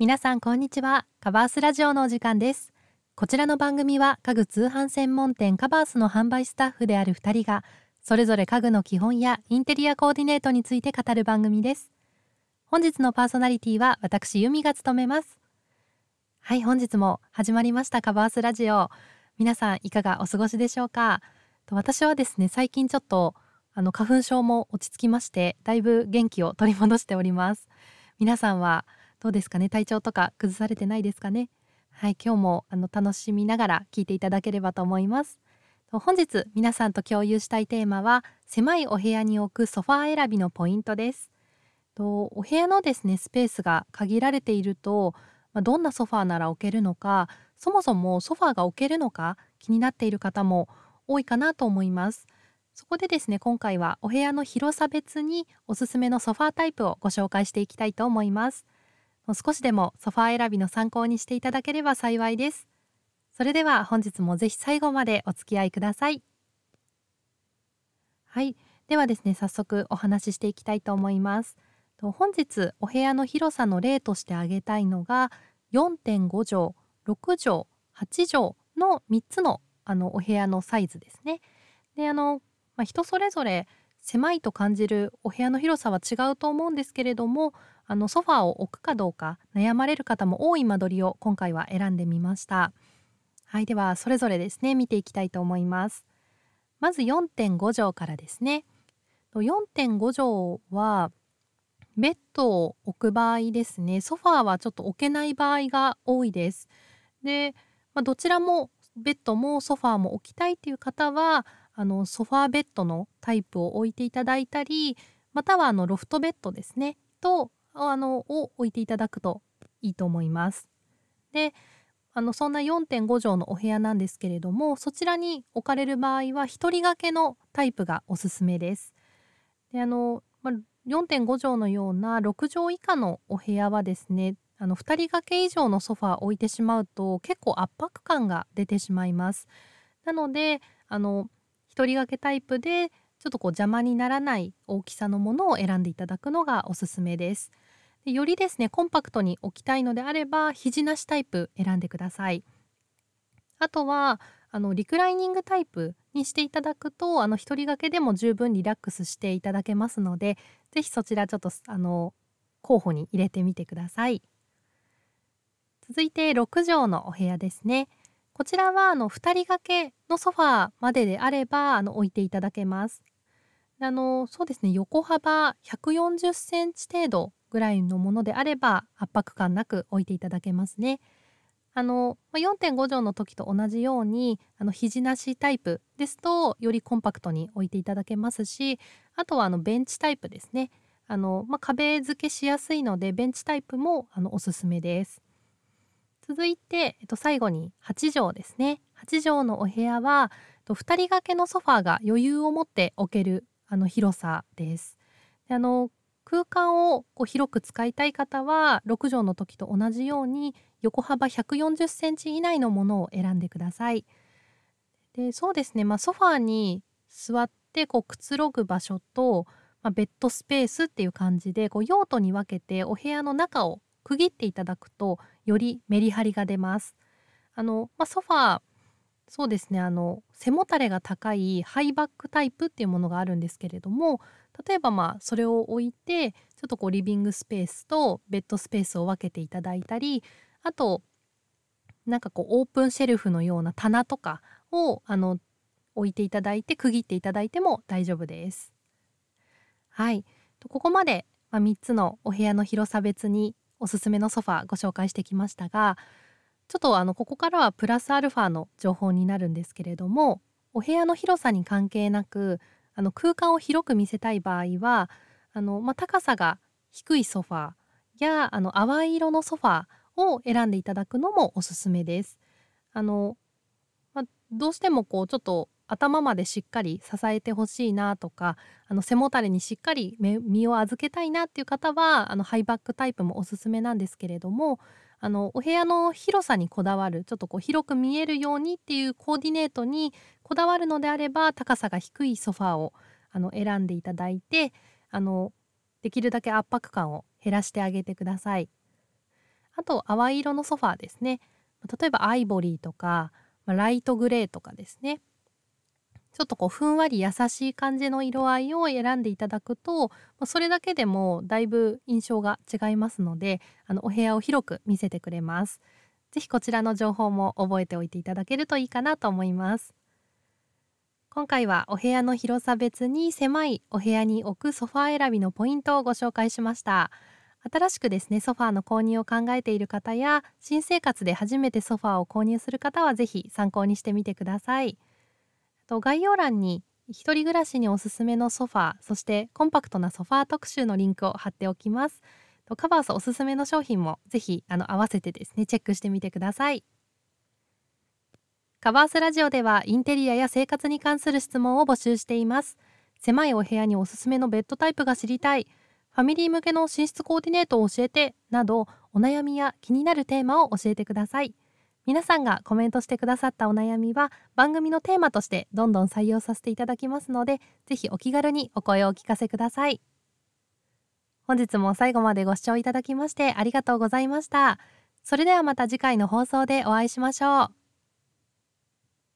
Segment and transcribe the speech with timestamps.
[0.00, 1.04] 皆さんこんにちは。
[1.20, 2.72] カバースラジオのお時間です。
[3.14, 7.64] こちらの番組は家具通販専門店カバースの販売スタッフである2人が
[8.00, 11.92] それぞれ家具の基本やインテリアコーディネートについて語る番組です。
[12.64, 15.38] 本日のパーソナリティは私由美が務めます。
[16.40, 18.88] はい本日も始まりましたカバースラジオ。
[19.36, 21.20] 皆さんいかがお過ごしでしょうか？
[21.70, 23.34] 私はですね最近ちょっと
[23.74, 27.68] あの花粉症も落ち着きましてだいぶ元気を取り戻しております。
[28.18, 28.86] 皆さんは
[29.20, 29.68] どうですかね？
[29.68, 31.50] 体調とか崩されてないですかね？
[31.90, 35.38] はい今日もあの楽しみながら聞いていただければと思います。
[35.92, 41.30] 本日皆さんと共有したいテーマは狭いお部屋に置くソファー選びのポイントです。
[41.94, 45.14] とお部屋のですねスペースが限られていると
[45.52, 50.70] まどんなソファーなら置けるのかそもそもソファーが置けるのか気になっている方も
[51.06, 52.26] 多いかなと思います。
[52.72, 58.64] そこでですね今回はお部屋の広さ別におすすめのソファータイプをご紹介していきたいと思います。
[59.30, 62.66] もう少しでもソファー選びの参考にしていただければ幸いです。
[63.30, 66.24] それでは本日もぜひ最後までお付き合いください。
[68.24, 68.56] はい。
[68.88, 71.56] ではですね早速お話ししていきたいと思います。
[72.02, 75.30] 本日お部屋の広さの例として挙げたいのが
[75.72, 76.74] 4.5畳
[77.06, 81.40] 6畳8畳の3つのあのお部屋のサイズですね。
[81.94, 82.42] であの、
[82.74, 83.68] まあ、人それぞれ
[84.00, 87.54] 狭いと感じるお部屋の広さは違うと思うんですけれども
[87.90, 92.72] あのソファーを置くかどうか悩まれる方も多い間取りを今回は選んでみました。
[93.46, 96.06] はいではそれぞれですね見ていきたいと思います。
[96.78, 98.64] まず4.5畳からですね。
[99.34, 101.10] 4.5畳は
[101.96, 106.68] ベッドを置く場合ですねソファーはちょっと置けない場合が多いです。
[107.24, 107.56] で、
[107.92, 111.44] まあ、どちらもベッドもソファーも置きたいっていう方は
[111.74, 114.96] あのソファーベッドのタイプを置いていただいたり
[115.32, 119.42] またはあのロフトベッドですねとあのを置いていただくと
[119.82, 120.68] いいと思います。
[121.32, 121.54] で
[122.12, 128.94] あのそんな4.5畳のお部屋なんですけれどもそちらに置かれる場合は1人掛けのタイプがおすすめです。
[129.72, 130.54] であの、まあ、
[130.88, 139.46] 4.5畳のような6畳以下のお部屋はですねあの2人掛け以上のソファー置いてしまうと結構圧迫感が出てしまいます。
[140.04, 141.28] なのであの1
[141.68, 147.52] 人掛けタイプでちょっとこう邪魔にならない大きさのものを選んでいただくのがおすすめです。
[148.04, 152.44] でよりですねコンパクトに置きたいのであれば肘なしタイプ選んでください。
[153.58, 160.38] あとはあのリクライニングタイプにしていただくとあの1人掛けでも十分リラックスしていただけますので
[160.72, 162.14] 是非そちらちょっとあの
[162.62, 164.22] 候補に入れてみてください。
[165.86, 167.88] 続いて6畳のお部屋ですね
[168.32, 173.02] こちらはあの2人掛けのソファーまでであればあの置いていただけます
[173.82, 174.70] あのそうですね。
[174.72, 181.00] 横幅140センチ程度ぐらいのものであれば圧迫感なく置いていただけますね。
[181.72, 188.78] あの4.5畳の時と同じようにあの肘なしタイプですとよりコンパクトに置いていただけますし
[189.14, 190.70] あとはあのベンチタイプですね。
[191.06, 195.22] あの、まあ、壁付けしやすいのでベンチタイプもあのおすすめです。
[196.28, 198.82] 続いて、えっと、最後に8畳ですね。
[199.04, 204.98] 8畳のお部屋は、えっと、2人掛けのソファーが余裕を持って置けるあの広さです。
[205.48, 205.90] であの
[206.24, 214.04] 空間をこう広く使いたい方は6畳の時と同じように横幅140センチ以内のものを選んでください。
[215.14, 219.46] でそうですね、まあ、ソファーに座ってこうくつろぐ場所と、
[219.82, 226.96] まあ、ベッドスペースっていう感じでこう用途に分けてお部屋の中を区切っていただくとよりメリハリが出ます。
[227.54, 228.60] あの、まあ、ソファー
[229.30, 234.20] そうですねあの背もたれが高いハイバックタイプっていうものがあるんですけれども
[234.66, 240.24] 例えばまあそれを置いてちょっとこうリビングスペースとベッドスペースを分けていただいたり
[240.64, 241.02] あと
[242.06, 244.42] なんかこうオープンシェルフのような棚とか
[244.72, 245.38] をあの
[245.94, 248.72] 置いていただいて区切っていただいても大丈夫です。
[249.90, 250.24] はい
[250.68, 255.96] ここまで、ま、3つのお部屋の広さ別におすすめのソファご紹介してきましたが
[256.70, 260.40] ちょっとあのここからはプラスアルファの情報になるんですけれども
[260.72, 262.60] お部屋の広さに関係なく
[262.94, 265.10] あの空間を広く見せたい場合は
[265.52, 266.60] あの、まあ、高さが
[266.92, 272.38] 低いソファーやあの淡い色のソファーを選んでいただくのもおすすめです。
[272.92, 273.36] あの
[274.14, 278.56] まあ、どうしてもこうちょっと頭までしっかり支えてほしいなとか
[278.86, 284.78] あの背もたれにしっかり身を預けたいなっていう方はあのハイバックタイプもおすすめなんですけれども
[285.18, 290.14] あのお部屋の広さにこだわるちょっとこう広く見えるようにっていうコーディネートに
[290.44, 292.92] こだわるのであれば高さが低いソファーを
[293.32, 294.72] あの選んでいただいて
[295.10, 295.52] あの
[296.02, 298.68] できるだけ圧迫感を減らしてあげてください。
[299.76, 301.40] あと淡い色のソファーですね
[301.98, 303.32] 例えばアイボリーとか
[303.66, 305.20] ライトグレーとかですね
[306.32, 310.10] ちょっとこうふんわり優しい感じの色合いを選んでいただくと
[310.46, 315.80] それだけでもだいぶ印象が違いますのであのお部屋を広く見せてくれます。
[316.30, 319.94] ぜひこちらの情報も覚えておいていただけるといいかなと思います。
[321.28, 327.10] 今回はお部屋の広さ別に狭いお部屋に置くソファー選びのポイントをご紹介しました。
[327.72, 334.96] 新しくですねソファーの購入を考えている方や新生活で初めてソファーを購入する方はぜひ参考にしてみてください。
[335.90, 342.22] と概要欄に一人暮らしにおすすめのソファーそしてコンパクトなソファー特集のリンクを貼っておきます。
[342.64, 346.84] とカバースおすすめの商品もぜひあの合わせてですねチェックしてみてください。
[348.78, 352.78] カバースラジオではインテリアや生活に関する質問を募集しています。
[353.18, 355.66] 狭いお部屋におすすめのベッドタイプが知りたい。
[356.12, 361.52] ファミリー向けの寝室コーディネートを教えてなどお悩みや気になるテーマを教えてください。
[362.06, 370.00] 皆さんがコメントしてくださったお悩みは番組のテーマとしてどんどん採用させていただきますのでぜひお気軽にお声をお聞かせください。
[371.46, 374.78] 本日も最後までご視聴いただきましてありがとうございました。
[375.24, 377.79] それではまた次回の放送でお会いしましょう。